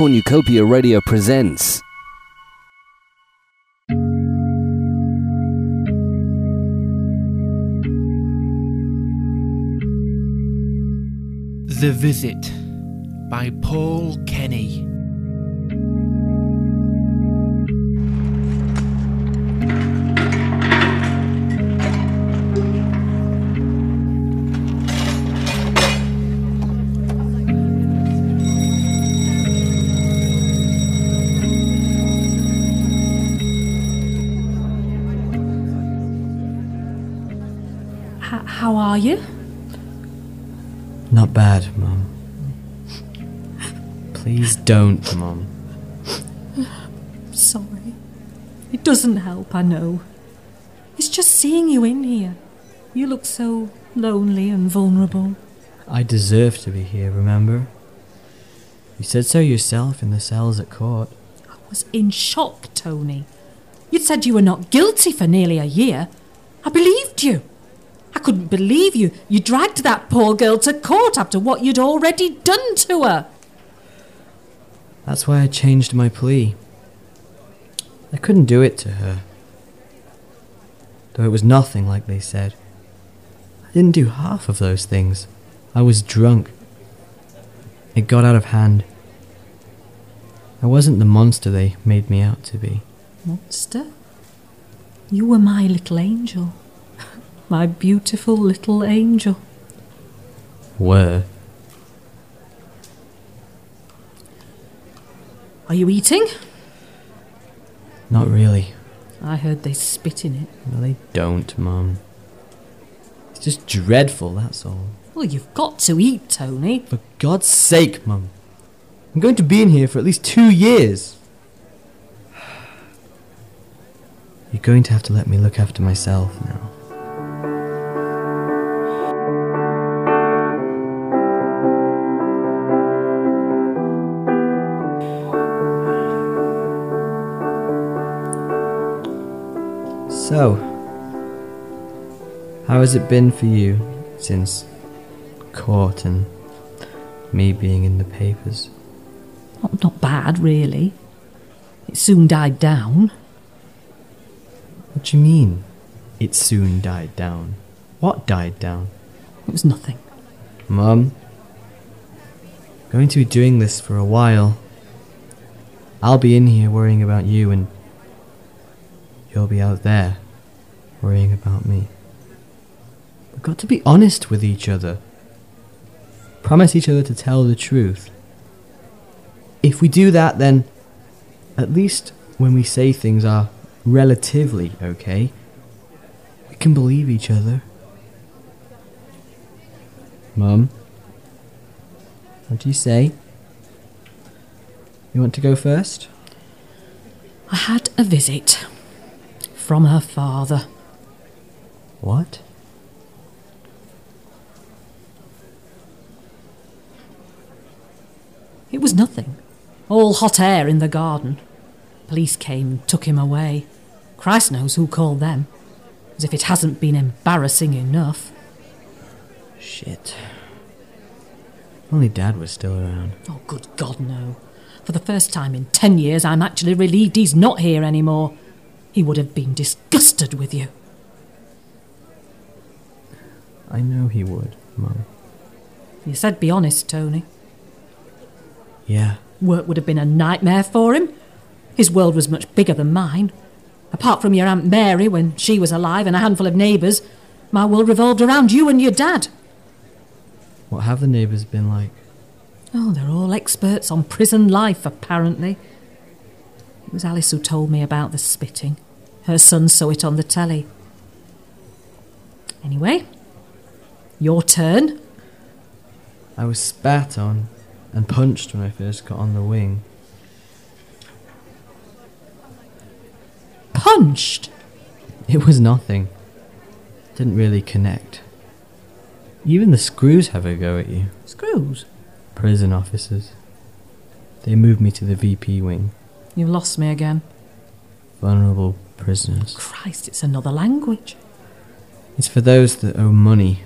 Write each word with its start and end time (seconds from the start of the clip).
Cornucopia 0.00 0.64
Radio 0.64 0.98
presents. 1.04 1.82
The 11.66 11.92
Visit 11.92 12.50
by 13.28 13.50
Paul 13.60 14.16
Kenny. 14.26 14.69
Are 38.90 38.98
you? 38.98 39.22
Not 41.12 41.32
bad, 41.32 41.76
Mum. 41.78 42.06
Please 44.14 44.56
don't, 44.56 45.16
Mum. 45.16 45.46
Sorry. 47.30 47.94
It 48.72 48.82
doesn't 48.82 49.18
help, 49.18 49.54
I 49.54 49.62
know. 49.62 50.00
It's 50.98 51.08
just 51.08 51.30
seeing 51.30 51.68
you 51.68 51.84
in 51.84 52.02
here. 52.02 52.34
You 52.92 53.06
look 53.06 53.24
so 53.24 53.70
lonely 53.94 54.50
and 54.50 54.68
vulnerable. 54.68 55.36
I 55.86 56.02
deserve 56.02 56.58
to 56.58 56.70
be 56.72 56.82
here, 56.82 57.12
remember? 57.12 57.68
You 58.98 59.04
said 59.04 59.24
so 59.24 59.38
yourself 59.38 60.02
in 60.02 60.10
the 60.10 60.18
cells 60.18 60.58
at 60.58 60.68
court. 60.68 61.08
I 61.48 61.54
was 61.68 61.84
in 61.92 62.10
shock, 62.10 62.74
Tony. 62.74 63.24
You'd 63.92 64.02
said 64.02 64.26
you 64.26 64.34
were 64.34 64.42
not 64.42 64.70
guilty 64.70 65.12
for 65.12 65.28
nearly 65.28 65.58
a 65.58 65.64
year. 65.64 66.08
I 66.64 66.70
believed 66.70 67.22
you. 67.22 67.42
I 68.14 68.18
couldn't 68.18 68.46
believe 68.46 68.96
you. 68.96 69.12
You 69.28 69.40
dragged 69.40 69.82
that 69.82 70.10
poor 70.10 70.34
girl 70.34 70.58
to 70.58 70.74
court 70.74 71.16
after 71.16 71.38
what 71.38 71.62
you'd 71.62 71.78
already 71.78 72.30
done 72.30 72.74
to 72.76 73.04
her. 73.04 73.26
That's 75.06 75.26
why 75.26 75.40
I 75.40 75.46
changed 75.46 75.94
my 75.94 76.08
plea. 76.08 76.54
I 78.12 78.16
couldn't 78.16 78.46
do 78.46 78.62
it 78.62 78.76
to 78.78 78.92
her. 78.92 79.20
Though 81.14 81.24
it 81.24 81.28
was 81.28 81.42
nothing 81.42 81.88
like 81.88 82.06
they 82.06 82.20
said. 82.20 82.54
I 83.68 83.72
didn't 83.72 83.94
do 83.94 84.06
half 84.06 84.48
of 84.48 84.58
those 84.58 84.84
things. 84.84 85.26
I 85.74 85.82
was 85.82 86.02
drunk. 86.02 86.50
It 87.94 88.08
got 88.08 88.24
out 88.24 88.36
of 88.36 88.46
hand. 88.46 88.84
I 90.62 90.66
wasn't 90.66 90.98
the 90.98 91.04
monster 91.04 91.50
they 91.50 91.76
made 91.84 92.10
me 92.10 92.20
out 92.20 92.42
to 92.44 92.58
be. 92.58 92.82
Monster? 93.24 93.86
You 95.10 95.26
were 95.26 95.38
my 95.38 95.66
little 95.66 95.98
angel. 95.98 96.52
My 97.50 97.66
beautiful 97.66 98.36
little 98.36 98.84
angel. 98.84 99.32
Where? 100.78 101.24
Are 105.68 105.74
you 105.74 105.90
eating? 105.90 106.26
Not 108.08 108.28
really. 108.28 108.68
I 109.20 109.34
heard 109.34 109.64
they 109.64 109.72
spit 109.72 110.24
in 110.24 110.36
it. 110.36 110.48
No, 110.72 110.80
they 110.80 110.94
don't, 111.12 111.58
Mum. 111.58 111.98
It's 113.32 113.40
just 113.40 113.66
dreadful, 113.66 114.32
that's 114.34 114.64
all. 114.64 114.86
Well, 115.14 115.24
you've 115.24 115.52
got 115.52 115.80
to 115.80 115.98
eat, 115.98 116.28
Tony. 116.28 116.86
For 116.86 117.00
God's 117.18 117.48
sake, 117.48 118.06
Mum. 118.06 118.30
I'm 119.12 119.20
going 119.20 119.34
to 119.34 119.42
be 119.42 119.60
in 119.60 119.70
here 119.70 119.88
for 119.88 119.98
at 119.98 120.04
least 120.04 120.22
two 120.22 120.50
years. 120.52 121.16
You're 124.52 124.62
going 124.62 124.84
to 124.84 124.92
have 124.92 125.02
to 125.04 125.12
let 125.12 125.26
me 125.26 125.36
look 125.36 125.58
after 125.58 125.82
myself 125.82 126.44
now. 126.46 126.69
So, 140.30 140.54
how 142.68 142.78
has 142.78 142.94
it 142.94 143.08
been 143.08 143.32
for 143.32 143.46
you 143.46 143.80
since 144.20 144.64
court 145.50 146.04
and 146.04 146.24
me 147.32 147.52
being 147.52 147.82
in 147.82 147.98
the 147.98 148.04
papers? 148.04 148.70
Not, 149.60 149.82
not 149.82 150.00
bad, 150.00 150.38
really. 150.38 150.92
It 151.88 151.96
soon 151.96 152.28
died 152.28 152.60
down. 152.60 153.10
What 154.92 155.06
do 155.06 155.16
you 155.16 155.20
mean? 155.24 155.64
It 156.20 156.36
soon 156.36 156.80
died 156.80 157.16
down. 157.16 157.56
What 157.98 158.24
died 158.28 158.60
down? 158.60 158.86
It 159.48 159.50
was 159.50 159.64
nothing. 159.64 159.98
Mum, 160.68 161.10
going 162.90 163.08
to 163.08 163.18
be 163.18 163.24
doing 163.24 163.58
this 163.58 163.80
for 163.80 163.96
a 163.96 164.04
while. 164.04 164.56
I'll 166.00 166.18
be 166.18 166.36
in 166.36 166.46
here 166.46 166.70
worrying 166.70 167.02
about 167.02 167.24
you, 167.24 167.50
and 167.50 167.66
you'll 169.34 169.48
be 169.48 169.60
out 169.60 169.82
there 169.82 170.18
worrying 171.02 171.32
about 171.32 171.66
me. 171.66 171.88
We've 173.32 173.42
got 173.42 173.58
to 173.58 173.66
be 173.66 173.82
honest 173.86 174.30
with 174.30 174.44
each 174.44 174.68
other. 174.68 174.98
Promise 176.42 176.74
each 176.74 176.88
other 176.88 177.02
to 177.02 177.14
tell 177.14 177.44
the 177.44 177.54
truth. 177.54 178.10
If 179.62 179.80
we 179.80 179.88
do 179.88 180.10
that, 180.10 180.38
then 180.38 180.64
at 181.56 181.72
least 181.72 182.12
when 182.38 182.54
we 182.54 182.62
say 182.62 182.92
things 182.92 183.24
are 183.24 183.50
relatively 183.84 184.72
okay, 184.82 185.30
we 186.48 186.56
can 186.56 186.74
believe 186.74 187.10
each 187.10 187.30
other. 187.30 187.62
Mum? 190.36 190.70
What 192.48 192.60
do 192.60 192.68
you 192.68 192.74
say? 192.74 193.12
You 195.12 195.20
want 195.20 195.34
to 195.34 195.40
go 195.40 195.54
first? 195.56 196.08
I 197.50 197.56
had 197.56 197.90
a 197.98 198.04
visit 198.04 198.64
from 199.54 199.84
her 199.86 200.00
father. 200.00 200.66
What? 202.00 202.40
It 208.72 208.80
was 208.80 208.94
nothing. 208.94 209.36
All 209.88 210.14
hot 210.14 210.38
air 210.38 210.68
in 210.68 210.78
the 210.78 210.88
garden. 210.88 211.38
Police 212.06 212.36
came 212.36 212.70
and 212.70 212.88
took 212.88 213.04
him 213.04 213.18
away. 213.18 213.66
Christ 214.16 214.52
knows 214.52 214.76
who 214.76 214.86
called 214.86 215.20
them. 215.20 215.46
As 216.16 216.24
if 216.24 216.32
it 216.32 216.42
hasn't 216.42 216.80
been 216.80 216.94
embarrassing 216.94 217.74
enough. 217.74 218.30
Shit. 219.58 220.14
Only 221.92 222.08
Dad 222.08 222.38
was 222.38 222.50
still 222.50 222.78
around. 222.78 223.12
Oh, 223.28 223.40
good 223.46 223.66
God, 223.76 223.98
no. 223.98 224.36
For 224.84 224.92
the 224.92 224.98
first 225.00 225.32
time 225.32 225.54
in 225.54 225.66
ten 225.66 225.98
years, 225.98 226.24
I'm 226.24 226.42
actually 226.42 226.74
relieved 226.74 227.16
he's 227.16 227.34
not 227.34 227.60
here 227.60 227.82
anymore. 227.82 228.36
He 228.92 229.02
would 229.02 229.16
have 229.16 229.34
been 229.34 229.54
disgusted 229.54 230.34
with 230.34 230.54
you. 230.54 230.68
I 233.70 233.80
know 233.80 234.08
he 234.08 234.24
would, 234.24 234.56
Mum. 234.76 235.04
You 236.04 236.14
said 236.14 236.40
be 236.40 236.50
honest, 236.50 236.88
Tony. 236.88 237.24
Yeah. 238.86 239.16
Work 239.40 239.68
would 239.68 239.76
have 239.76 239.86
been 239.86 239.98
a 239.98 240.04
nightmare 240.04 240.64
for 240.64 240.94
him. 240.94 241.12
His 241.76 241.90
world 241.90 242.14
was 242.14 242.28
much 242.28 242.52
bigger 242.54 242.74
than 242.74 242.92
mine. 242.92 243.32
Apart 243.92 244.20
from 244.20 244.34
your 244.34 244.46
Aunt 244.46 244.66
Mary 244.66 245.08
when 245.08 245.36
she 245.36 245.58
was 245.58 245.72
alive 245.72 246.06
and 246.06 246.16
a 246.16 246.20
handful 246.20 246.46
of 246.46 246.56
neighbours, 246.56 247.02
my 247.52 247.64
world 247.64 247.88
revolved 247.88 248.20
around 248.20 248.52
you 248.52 248.68
and 248.68 248.80
your 248.80 248.92
dad. 248.92 249.28
What 250.68 250.80
have 250.80 251.00
the 251.00 251.06
neighbours 251.06 251.44
been 251.44 251.68
like? 251.68 251.90
Oh, 252.72 252.92
they're 252.92 253.08
all 253.08 253.32
experts 253.32 253.90
on 253.90 254.04
prison 254.04 254.48
life, 254.48 254.86
apparently. 254.86 255.56
It 256.86 256.92
was 256.92 257.04
Alice 257.04 257.30
who 257.30 257.38
told 257.38 257.70
me 257.70 257.82
about 257.82 258.12
the 258.12 258.18
spitting. 258.18 258.76
Her 259.24 259.38
son 259.38 259.68
saw 259.68 259.90
it 259.90 260.04
on 260.04 260.16
the 260.16 260.22
telly. 260.22 260.66
Anyway, 262.64 263.06
your 264.20 264.42
turn. 264.42 265.00
I 266.36 266.44
was 266.44 266.60
spat 266.60 267.18
on 267.18 267.48
and 267.92 268.08
punched 268.08 268.54
when 268.54 268.62
I 268.62 268.70
first 268.70 269.06
got 269.06 269.18
on 269.18 269.34
the 269.34 269.42
wing. 269.42 269.82
Punched. 273.72 274.50
It 275.26 275.46
was 275.46 275.58
nothing. 275.58 276.08
Didn't 277.16 277.36
really 277.36 277.62
connect. 277.62 278.20
Even 279.44 279.70
the 279.70 279.78
screws 279.78 280.28
have 280.28 280.44
a 280.44 280.54
go 280.54 280.78
at 280.78 280.88
you. 280.88 281.06
Screws. 281.24 281.86
Prison 282.34 282.72
officers. 282.72 283.32
They 284.42 284.54
moved 284.54 284.80
me 284.80 284.90
to 284.92 285.04
the 285.04 285.14
VP 285.14 285.62
wing. 285.62 285.92
You've 286.36 286.48
lost 286.48 286.78
me 286.78 286.90
again. 286.90 287.22
Vulnerable 288.20 288.76
prisoners. 288.96 289.54
Christ, 289.58 290.08
it's 290.08 290.22
another 290.22 290.50
language. 290.50 291.16
It's 292.18 292.28
for 292.28 292.40
those 292.40 292.76
that 292.76 292.96
owe 292.96 293.12
money, 293.12 293.60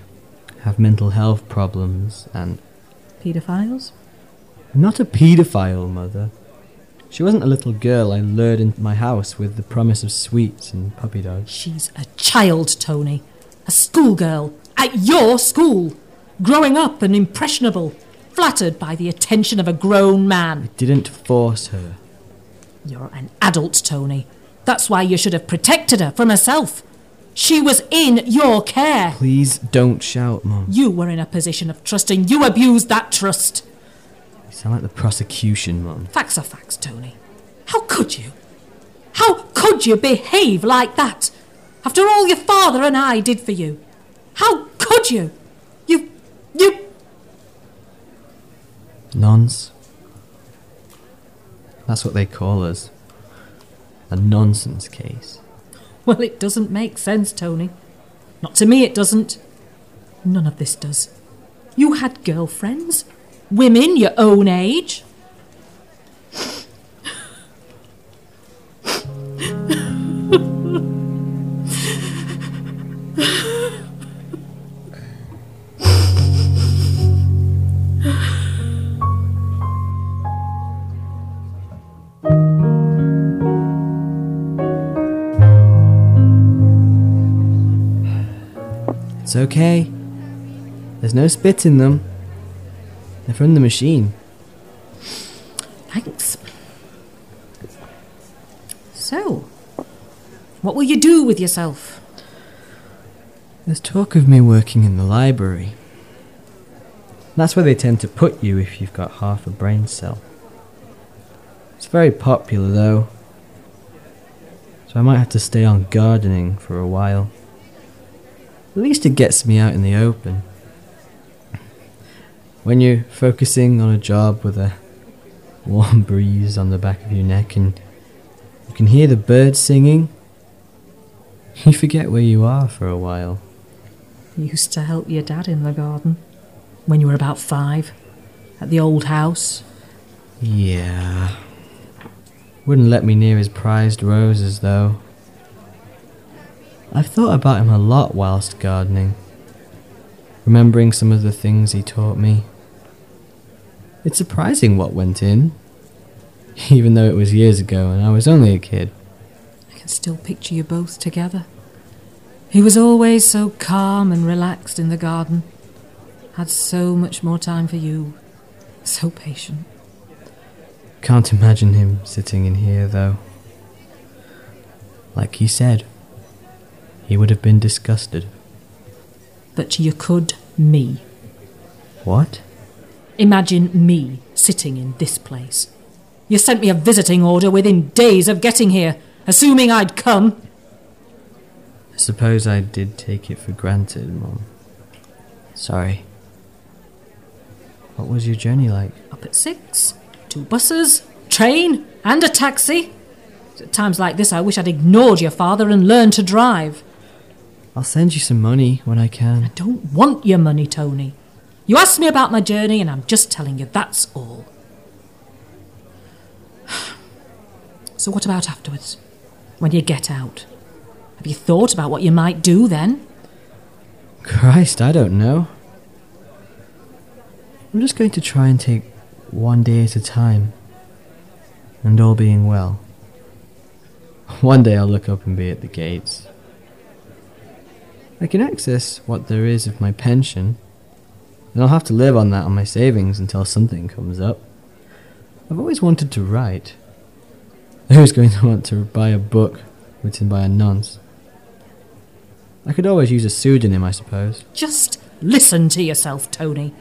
have 0.65 0.79
mental 0.79 1.11
health 1.11 1.47
problems, 1.49 2.27
and 2.33 2.59
Paedophiles? 3.23 3.93
I'm 4.75 4.81
not 4.81 4.99
a 4.99 5.05
paedophile, 5.05 5.91
Mother. 5.91 6.31
She 7.11 7.23
wasn't 7.23 7.45
a 7.45 7.47
little 7.47 7.73
girl 7.73 8.13
I 8.13 8.21
lured 8.21 8.61
into 8.61 8.81
my 8.81 8.95
house 8.95 9.39
with 9.39 9.57
the 9.57 9.63
promise 9.63 10.03
of 10.03 10.11
sweets 10.11 10.73
and 10.73 10.97
puppy 10.97 11.23
dogs. 11.23 11.51
She's 11.51 11.93
a 11.97 12.07
child, 12.17 12.81
Tony. 12.81 13.23
A 13.67 13.71
schoolgirl. 13.71 14.53
At 14.77 14.99
your 14.99 15.39
school. 15.39 15.95
Growing 16.43 16.77
up 16.77 17.03
and 17.03 17.15
impressionable. 17.15 17.91
Flattered 18.31 18.79
by 18.79 18.97
the 18.97 19.09
attention 19.09 19.61
of 19.61 19.69
a 19.69 19.73
grown 19.73 20.27
man. 20.27 20.65
I 20.65 20.77
didn't 20.79 21.09
force 21.09 21.69
her. 21.69 21.95
You're 22.85 23.11
an 23.13 23.31
adult, 23.41 23.75
Tony. 23.85 24.27
That's 24.65 24.91
why 24.91 25.03
you 25.03 25.17
should 25.17 25.35
have 25.35 25.47
protected 25.47 26.01
her 26.01 26.11
from 26.11 26.31
herself. 26.31 26.83
She 27.35 27.61
was 27.61 27.83
in 27.91 28.21
your 28.27 28.63
care. 28.63 29.13
Please 29.17 29.59
don't 29.59 30.01
shout, 30.03 30.45
Mum. 30.45 30.67
You 30.71 30.89
were 30.91 31.09
in 31.09 31.19
a 31.19 31.27
position 31.27 31.69
of 31.69 31.83
trust 31.83 32.11
and 32.11 32.31
you 32.31 32.45
abused 32.45 32.89
that 32.89 33.11
trust. 33.11 33.67
You 34.47 34.53
sound 34.53 34.75
like 34.77 34.83
the 34.83 34.89
prosecution, 34.89 35.85
Mum. 35.85 36.07
Facts 36.07 36.39
are 36.39 36.45
facts, 36.45 36.77
Tony. 36.77 37.17
How 37.67 37.81
could 37.83 38.17
you? 38.17 38.33
How 39.15 39.43
could 39.55 39.85
you 39.85 39.97
behave 39.97 40.63
like 40.63 40.95
that? 40.95 41.33
After 41.85 42.03
all 42.03 42.29
your 42.29 42.37
father 42.37 42.83
and 42.83 42.97
I 42.97 43.19
did 43.21 43.41
for 43.41 43.53
you. 43.53 43.81
How 44.35 44.67
could 44.79 45.11
you? 45.11 45.33
You. 45.87 46.11
you. 46.55 46.87
Nonce. 49.13 49.71
That's 51.87 52.05
what 52.05 52.15
they 52.15 52.27
call 52.27 52.63
us. 52.63 52.91
A 54.11 54.17
nonsense 54.17 54.89
case. 54.89 55.41
Well, 56.07 56.21
it 56.21 56.39
doesn't 56.39 56.71
make 56.71 56.99
sense, 56.99 57.33
Tony. 57.33 57.71
Not 58.43 58.55
to 58.57 58.67
me, 58.67 58.85
it 58.85 58.95
doesn't. 58.95 59.39
None 60.23 60.47
of 60.47 60.59
this 60.59 60.75
does. 60.75 61.09
You 61.77 61.95
had 61.95 62.25
girlfriends, 62.25 63.07
women 63.51 63.97
your 63.97 64.13
own 64.19 64.47
age. 64.47 65.03
It's 89.35 89.43
okay. 89.43 89.91
There's 91.01 91.13
no 91.13 91.27
spit 91.27 91.67
in 91.67 91.79
them. 91.79 92.05
They're 93.27 93.35
from 93.35 93.55
the 93.55 93.61
machine. 93.61 94.15
Thanks. 95.89 96.39
So, 98.93 99.49
what 100.63 100.77
will 100.77 100.85
you 100.85 101.01
do 101.01 101.25
with 101.25 101.41
yourself? 101.41 102.01
There's 103.67 103.81
talk 103.81 104.15
of 104.15 104.29
me 104.29 104.41
working 104.41 104.85
in 104.85 104.97
the 104.97 105.03
library. 105.03 105.73
That's 107.37 107.57
where 107.57 107.65
they 107.65 107.75
tend 107.75 108.01
to 108.03 108.09
put 108.09 108.41
you 108.41 108.59
if 108.59 108.81
you've 108.81 108.93
got 108.93 109.15
half 109.15 109.49
a 109.49 109.51
brain 109.51 109.89
cell. 109.89 110.23
It's 111.77 111.87
very 111.87 112.13
popular 112.13 112.69
though. 112.69 113.09
So 114.87 115.01
I 115.01 115.03
might 115.03 115.19
have 115.19 115.31
to 115.31 115.41
stay 115.41 115.65
on 115.65 115.89
gardening 115.91 116.57
for 116.57 116.79
a 116.79 116.87
while. 116.87 117.33
At 118.77 118.83
least 118.83 119.07
it 119.07 119.15
gets 119.15 119.47
me 119.47 119.59
out 119.59 119.73
in 119.73 119.83
the 119.83 119.95
open. 119.95 120.43
When 122.65 122.81
you're 122.81 123.05
focusing 123.05 123.81
on 123.81 123.91
a 123.95 123.99
job 123.99 124.43
with 124.43 124.59
a 124.59 124.73
warm 125.65 126.03
breeze 126.09 126.59
on 126.59 126.71
the 126.71 126.79
back 126.79 127.05
of 127.05 127.13
your 127.13 127.25
neck 127.25 127.57
and 127.57 127.79
you 128.69 128.75
can 128.75 128.89
hear 128.89 129.07
the 129.07 129.17
birds 129.17 129.59
singing, 129.61 130.09
you 131.65 131.73
forget 131.73 132.11
where 132.11 132.23
you 132.23 132.45
are 132.45 132.69
for 132.69 132.89
a 132.89 132.99
while. 132.99 133.41
You 134.37 134.47
used 134.47 134.73
to 134.73 134.83
help 134.83 135.09
your 135.09 135.23
dad 135.23 135.47
in 135.47 135.63
the 135.63 135.73
garden 135.73 136.17
when 136.87 137.01
you 137.01 137.07
were 137.07 137.15
about 137.15 137.39
five 137.39 137.93
at 138.61 138.71
the 138.71 138.81
old 138.81 139.05
house. 139.05 139.63
Yeah. 140.41 141.37
Wouldn't 142.67 142.89
let 142.89 143.05
me 143.05 143.15
near 143.15 143.39
his 143.39 143.49
prized 143.49 144.03
roses, 144.03 144.61
though. 144.61 145.01
I've 146.97 147.09
thought 147.09 147.35
about 147.35 147.61
him 147.61 147.71
a 147.71 147.79
lot 147.79 148.15
whilst 148.15 148.61
gardening, 148.61 149.17
remembering 150.47 150.93
some 150.93 151.11
of 151.11 151.23
the 151.23 151.33
things 151.33 151.73
he 151.73 151.83
taught 151.83 152.17
me. 152.17 152.45
It's 154.05 154.17
surprising 154.17 154.77
what 154.77 154.93
went 154.93 155.21
in, 155.21 155.51
even 156.71 156.95
though 156.95 157.07
it 157.07 157.17
was 157.17 157.35
years 157.35 157.59
ago 157.59 157.91
and 157.91 158.01
I 158.01 158.11
was 158.11 158.29
only 158.29 158.55
a 158.55 158.61
kid. 158.61 158.93
I 159.75 159.79
can 159.79 159.89
still 159.89 160.17
picture 160.17 160.55
you 160.55 160.63
both 160.63 161.01
together. 161.01 161.47
He 162.49 162.63
was 162.63 162.77
always 162.77 163.27
so 163.27 163.51
calm 163.51 164.13
and 164.13 164.25
relaxed 164.25 164.79
in 164.79 164.89
the 164.89 164.97
garden, 164.97 165.43
had 166.35 166.49
so 166.49 166.95
much 166.95 167.25
more 167.25 167.41
time 167.41 167.67
for 167.67 167.75
you, 167.75 168.15
so 168.85 169.11
patient. 169.11 169.65
Can't 171.03 171.33
imagine 171.33 171.75
him 171.75 171.99
sitting 172.05 172.45
in 172.45 172.55
here, 172.55 172.87
though. 172.87 173.17
Like 175.17 175.35
he 175.37 175.49
said, 175.49 175.85
he 177.07 177.17
would 177.17 177.31
have 177.31 177.43
been 177.43 177.59
disgusted. 177.59 178.27
But 179.55 179.79
you 179.79 179.93
could 179.93 180.35
me. 180.57 181.01
What? 182.05 182.41
Imagine 183.19 183.71
me 183.87 184.19
sitting 184.35 184.77
in 184.77 184.95
this 184.99 185.19
place. 185.19 185.69
You 186.29 186.39
sent 186.39 186.61
me 186.61 186.69
a 186.71 186.75
visiting 186.75 187.23
order 187.23 187.51
within 187.51 187.89
days 187.91 188.29
of 188.29 188.41
getting 188.41 188.71
here, 188.71 188.97
assuming 189.27 189.71
I'd 189.71 189.97
come. 189.97 190.41
I 191.93 191.97
suppose 191.97 192.47
I 192.47 192.61
did 192.61 192.99
take 192.99 193.31
it 193.31 193.39
for 193.39 193.53
granted, 193.53 194.09
Mom. 194.09 194.43
Sorry. 195.55 196.05
What 197.97 198.09
was 198.09 198.27
your 198.27 198.37
journey 198.37 198.69
like? 198.69 198.91
Up 199.13 199.25
at 199.25 199.37
six, 199.37 199.95
two 200.29 200.45
buses, 200.45 201.07
train, 201.29 201.87
and 202.03 202.25
a 202.25 202.29
taxi. 202.29 202.93
At 203.61 203.73
times 203.73 204.01
like 204.01 204.17
this, 204.17 204.33
I 204.33 204.41
wish 204.41 204.59
I'd 204.59 204.67
ignored 204.67 205.21
your 205.21 205.31
father 205.31 205.69
and 205.69 205.87
learned 205.87 206.15
to 206.15 206.23
drive. 206.23 206.83
I'll 207.77 207.83
send 207.83 208.15
you 208.15 208.21
some 208.21 208.41
money 208.41 208.83
when 208.85 208.99
I 208.99 209.09
can. 209.09 209.45
I 209.45 209.49
don't 209.49 209.93
want 209.93 210.25
your 210.25 210.39
money, 210.39 210.67
Tony. 210.67 211.15
You 211.67 211.77
asked 211.77 211.99
me 211.99 212.07
about 212.07 212.31
my 212.31 212.41
journey, 212.41 212.81
and 212.81 212.89
I'm 212.89 213.05
just 213.07 213.31
telling 213.31 213.59
you 213.59 213.67
that's 213.67 214.09
all. 214.15 214.47
So, 217.97 218.11
what 218.11 218.27
about 218.27 218.51
afterwards? 218.51 218.99
When 219.61 219.73
you 219.73 219.81
get 219.81 220.11
out? 220.11 220.45
Have 221.17 221.27
you 221.27 221.33
thought 221.33 221.73
about 221.73 221.91
what 221.91 222.03
you 222.03 222.13
might 222.13 222.43
do 222.43 222.69
then? 222.69 223.07
Christ, 224.23 224.83
I 224.83 224.93
don't 224.93 225.17
know. 225.17 225.49
I'm 227.73 227.81
just 227.81 227.97
going 227.97 228.11
to 228.11 228.21
try 228.21 228.49
and 228.49 228.61
take 228.61 228.83
one 229.31 229.63
day 229.63 229.85
at 229.85 229.97
a 229.97 230.03
time. 230.03 230.53
And 231.83 231.99
all 231.99 232.15
being 232.15 232.47
well. 232.47 232.79
One 234.41 234.63
day 234.63 234.77
I'll 234.77 234.87
look 234.87 235.09
up 235.09 235.27
and 235.27 235.37
be 235.37 235.51
at 235.51 235.63
the 235.63 235.67
gates. 235.67 236.27
I 238.25 238.27
can 238.27 238.41
access 238.41 239.03
what 239.05 239.29
there 239.29 239.45
is 239.45 239.67
of 239.67 239.83
my 239.83 239.93
pension, 239.93 240.57
and 241.53 241.63
I'll 241.63 241.69
have 241.69 241.85
to 241.85 241.93
live 241.93 242.17
on 242.17 242.31
that 242.31 242.45
on 242.45 242.55
my 242.55 242.65
savings 242.65 243.21
until 243.21 243.45
something 243.45 243.87
comes 243.87 244.19
up. 244.19 244.41
I've 245.51 245.59
always 245.59 245.83
wanted 245.83 246.11
to 246.13 246.25
write. 246.25 246.75
Who's 247.93 248.13
going 248.13 248.31
to 248.31 248.47
want 248.47 248.65
to 248.65 248.77
buy 248.77 249.11
a 249.11 249.19
book 249.19 249.61
written 250.03 250.31
by 250.31 250.41
a 250.41 250.49
nonce? 250.49 250.99
I 252.65 252.73
could 252.73 252.87
always 252.87 253.13
use 253.13 253.27
a 253.27 253.31
pseudonym, 253.31 253.85
I 253.85 253.91
suppose. 253.91 254.47
Just 254.55 254.99
listen 255.21 255.69
to 255.69 255.83
yourself, 255.83 256.31
Tony. 256.31 256.73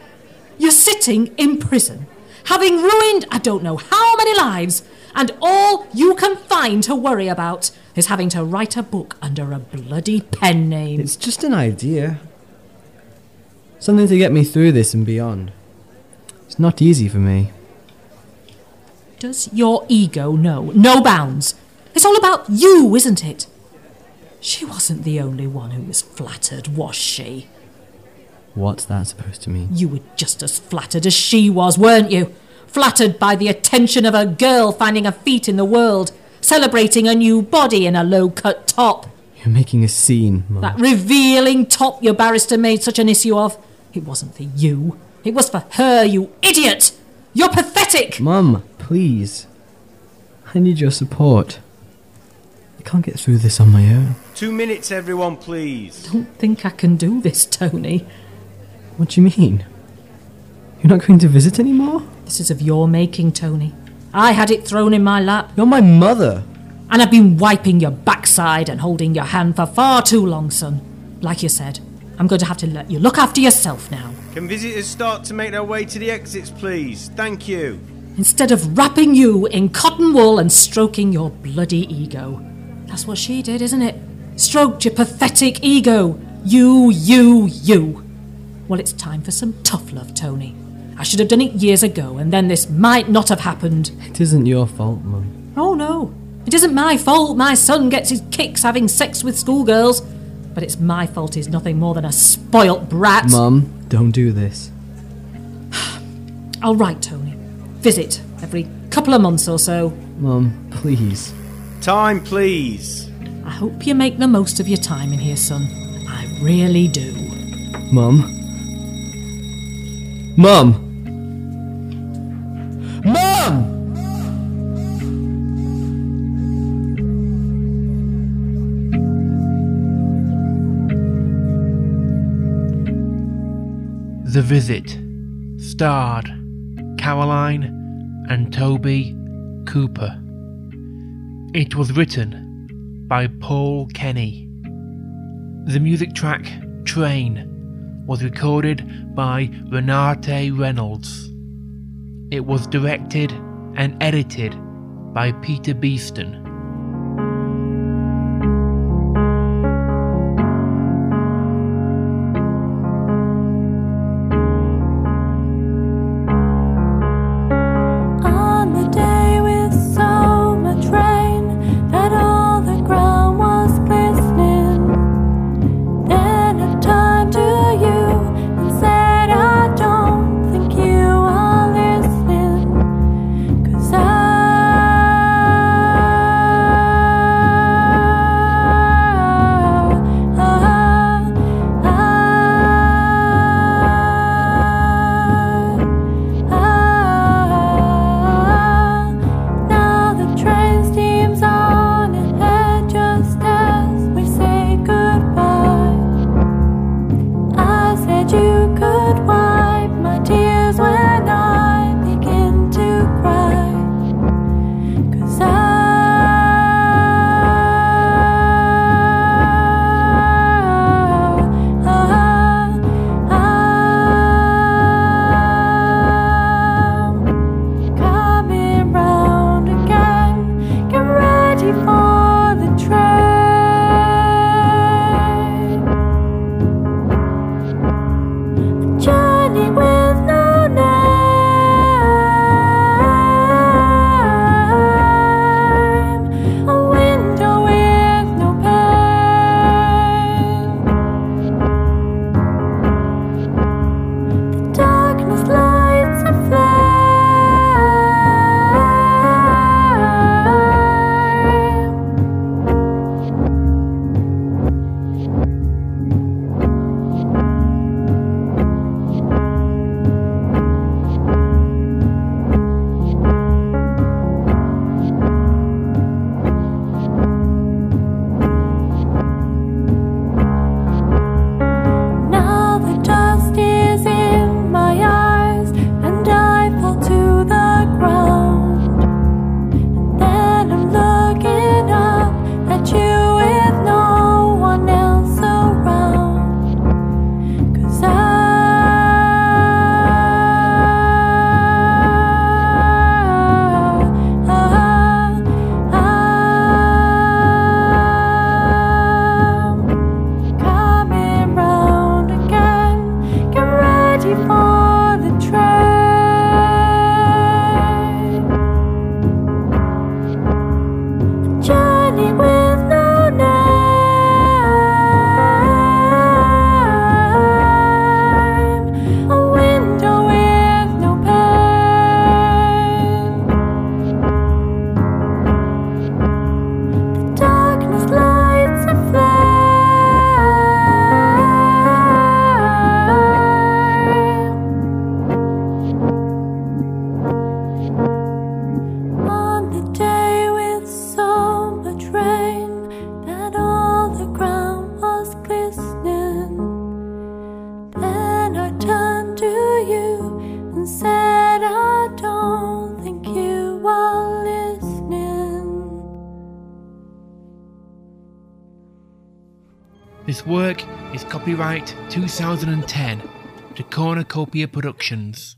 You're 0.58 0.72
sitting 0.72 1.28
in 1.36 1.60
prison, 1.60 2.08
having 2.46 2.78
ruined 2.78 3.26
I 3.32 3.40
don't 3.40 3.64
know 3.64 3.76
how 3.76 4.16
many 4.16 4.34
lives, 4.38 4.84
and 5.16 5.32
all 5.42 5.88
you 5.94 6.16
can 6.16 6.36
find 6.36 6.84
to 6.84 6.96
worry 6.96 7.28
about 7.28 7.72
is 7.96 8.08
having 8.08 8.30
to 8.30 8.44
write 8.44 8.76
a 8.76 8.84
book 8.84 9.16
under 9.22 9.54
a 9.54 9.60
bloody 9.60 10.22
pen 10.22 10.70
name. 10.70 11.00
It's 11.00 11.16
just 11.16 11.44
an 11.44 11.54
idea. 11.54 12.20
Something 13.80 14.08
to 14.08 14.18
get 14.18 14.32
me 14.32 14.44
through 14.44 14.72
this 14.72 14.94
and 14.94 15.06
beyond. 15.06 15.52
It's 16.46 16.60
not 16.60 16.82
easy 16.82 17.08
for 17.08 17.18
me. 17.18 17.52
Does 19.20 19.50
your 19.54 19.86
ego 19.88 20.34
know 20.34 20.72
no 20.76 21.02
bounds? 21.02 21.56
It's 21.96 22.06
all 22.06 22.18
about 22.18 22.46
you, 22.50 22.96
isn't 22.96 23.24
it? 23.24 23.48
She 24.40 24.66
wasn't 24.66 25.04
the 25.04 25.20
only 25.22 25.48
one 25.48 25.72
who 25.72 25.84
was 25.84 26.02
flattered, 26.02 26.68
was 26.70 26.96
she? 26.96 27.48
What's 28.56 28.86
that 28.86 29.08
supposed 29.08 29.42
to 29.44 29.50
mean? 29.50 29.70
You 29.72 29.88
were 29.88 30.00
just 30.16 30.44
as 30.44 30.60
flattered 30.60 31.06
as 31.06 31.14
she 31.14 31.50
was, 31.50 31.78
weren't 31.78 32.12
you? 32.12 32.34
Flattered 32.74 33.20
by 33.20 33.36
the 33.36 33.50
attention 33.50 34.04
of 34.04 34.16
a 34.16 34.26
girl 34.26 34.72
finding 34.72 35.06
a 35.06 35.12
feat 35.12 35.48
in 35.48 35.58
the 35.58 35.64
world, 35.64 36.12
celebrating 36.42 37.08
a 37.08 37.14
new 37.14 37.44
body 37.44 37.86
in 37.86 37.96
a 37.96 38.04
low 38.04 38.32
cut 38.32 38.66
top. 38.66 39.06
You're 39.38 39.54
making 39.54 39.84
a 39.84 39.88
scene, 39.88 40.44
Mum. 40.50 40.62
That 40.62 40.80
revealing 40.80 41.68
top 41.68 42.02
your 42.02 42.16
barrister 42.16 42.58
made 42.58 42.82
such 42.82 42.98
an 42.98 43.10
issue 43.10 43.38
of. 43.38 43.64
It 43.94 44.06
wasn't 44.06 44.36
for 44.36 44.42
you. 44.42 44.98
It 45.24 45.36
was 45.36 45.50
for 45.52 45.66
her, 45.74 46.04
you 46.04 46.34
idiot! 46.42 46.94
You're 47.36 47.50
pathetic! 47.50 48.20
Mum, 48.20 48.64
please. 48.80 49.46
I 50.56 50.58
need 50.58 50.80
your 50.80 50.90
support. 50.90 51.60
I 52.80 52.82
can't 52.82 53.06
get 53.06 53.20
through 53.20 53.38
this 53.38 53.60
on 53.60 53.72
my 53.72 53.88
own. 53.94 54.16
Two 54.34 54.52
minutes, 54.52 54.92
everyone, 54.92 55.38
please. 55.38 56.10
Don't 56.12 56.26
think 56.40 56.66
I 56.66 56.72
can 56.72 56.96
do 56.96 57.22
this, 57.22 57.46
Tony. 57.46 58.08
What 58.98 59.10
do 59.10 59.22
you 59.22 59.30
mean? 59.38 59.64
You're 60.82 60.98
not 60.98 61.06
going 61.06 61.20
to 61.20 61.28
visit 61.28 61.60
anymore? 61.60 62.02
This 62.26 62.40
is 62.40 62.52
of 62.52 62.62
your 62.62 62.88
making, 62.88 63.34
Tony. 63.34 63.74
I 64.14 64.32
had 64.32 64.52
it 64.52 64.66
thrown 64.68 64.94
in 64.94 65.04
my 65.04 65.20
lap, 65.22 65.52
You're 65.58 65.66
my 65.66 65.82
mother. 65.82 66.44
and 66.90 67.02
I've 67.02 67.12
been 67.12 67.38
wiping 67.38 67.80
your 67.80 67.92
backside 67.92 68.70
and 68.70 68.80
holding 68.82 69.16
your 69.16 69.26
hand 69.26 69.56
for 69.56 69.66
far 69.66 70.02
too 70.02 70.26
long, 70.26 70.52
son. 70.52 70.82
Like 71.22 71.42
you 71.42 71.50
said, 71.50 71.80
I'm 72.20 72.28
going 72.28 72.40
to 72.40 72.46
have 72.46 72.58
to 72.58 72.68
let 72.68 72.92
you 72.92 73.00
look 73.00 73.18
after 73.18 73.42
yourself 73.42 73.90
now. 73.90 74.12
Can 74.34 74.48
visitors 74.48 74.88
start 74.88 75.24
to 75.26 75.34
make 75.34 75.52
their 75.52 75.64
way 75.64 75.86
to 75.86 76.00
the 76.00 76.12
exits, 76.12 76.52
please? 76.52 77.10
Thank 77.16 77.48
you. 77.48 77.80
Instead 78.18 78.52
of 78.52 78.78
wrapping 78.78 79.16
you 79.16 79.48
in 79.48 79.70
cotton 79.70 80.14
wool 80.14 80.38
and 80.38 80.52
stroking 80.52 81.12
your 81.12 81.32
bloody 81.32 81.92
ego. 81.94 82.40
That's 82.86 83.08
what 83.08 83.18
she 83.18 83.42
did, 83.42 83.62
isn't 83.62 83.82
it? 83.82 83.96
Stroked 84.36 84.86
your 84.86 84.94
pathetic 84.94 85.64
ego. 85.64 86.20
You, 86.46 86.92
you, 86.92 87.48
you. 87.48 88.04
Well, 88.68 88.80
it's 88.80 88.94
time 88.94 89.24
for 89.24 89.32
some 89.32 89.54
tough 89.64 89.92
love, 89.92 90.14
Tony. 90.14 90.56
I 90.98 91.04
should 91.04 91.20
have 91.20 91.28
done 91.28 91.42
it 91.42 91.54
years 91.54 91.84
ago, 91.84 92.18
and 92.18 92.32
then 92.32 92.48
this 92.48 92.70
might 92.70 93.10
not 93.10 93.30
have 93.30 93.40
happened. 93.42 93.92
It 94.08 94.22
isn't 94.22 94.46
your 94.46 94.68
fault, 94.68 95.02
Mum. 95.04 95.54
Oh 95.58 95.74
no, 95.74 96.14
it 96.46 96.54
isn't 96.54 96.74
my 96.74 96.98
fault 96.98 97.38
my 97.38 97.54
son 97.54 97.90
gets 97.90 98.10
his 98.10 98.22
kicks 98.32 98.64
having 98.64 98.88
sex 98.88 99.24
with 99.24 99.38
schoolgirls. 99.38 100.02
But 100.54 100.62
it's 100.62 100.80
my 100.80 101.08
fault 101.08 101.34
he's 101.34 101.48
nothing 101.48 101.80
more 101.80 101.96
than 101.96 102.06
a 102.06 102.12
spoilt 102.12 102.88
brat. 102.88 103.30
Mum, 103.32 103.86
don't 103.88 104.12
do 104.12 104.32
this. 104.32 104.70
All 106.64 106.76
right, 106.76 107.02
Tony. 107.02 107.34
Visit 107.80 108.22
every 108.42 108.68
couple 108.92 109.14
of 109.16 109.22
months 109.22 109.48
or 109.48 109.58
so. 109.58 109.90
Mum, 110.18 110.68
please. 110.72 111.34
Time, 111.82 112.24
please. 112.24 113.10
I 113.46 113.50
hope 113.50 113.88
you 113.88 113.96
make 113.96 114.20
the 114.20 114.28
most 114.28 114.60
of 114.60 114.68
your 114.68 114.78
time 114.78 115.12
in 115.12 115.20
here, 115.20 115.36
son. 115.36 115.68
I 116.08 116.40
really 116.42 116.88
do. 116.88 117.12
Mum. 117.92 118.43
Mum! 120.36 120.74
Mom! 123.06 123.70
The 134.26 134.42
Visit 134.42 134.98
starred 135.58 136.26
Caroline 136.98 137.66
and 138.28 138.52
Toby 138.52 139.16
Cooper. 139.68 140.20
It 141.54 141.76
was 141.76 141.92
written 141.92 143.06
by 143.08 143.28
Paul 143.28 143.86
Kenny. 143.94 144.50
The 145.66 145.80
music 145.80 146.16
track 146.16 146.52
Train 146.86 147.53
was 148.06 148.24
recorded 148.24 149.16
by 149.16 149.48
Renate 149.70 150.58
Reynolds. 150.58 151.30
It 152.32 152.46
was 152.46 152.68
directed 152.68 153.32
and 153.76 154.02
edited 154.02 154.56
by 155.14 155.32
Peter 155.44 155.74
Beeston. 155.74 156.43
Copyright 371.54 371.96
2010 372.10 373.22
to 373.76 373.84
Cornucopia 373.84 374.68
Productions. 374.68 375.56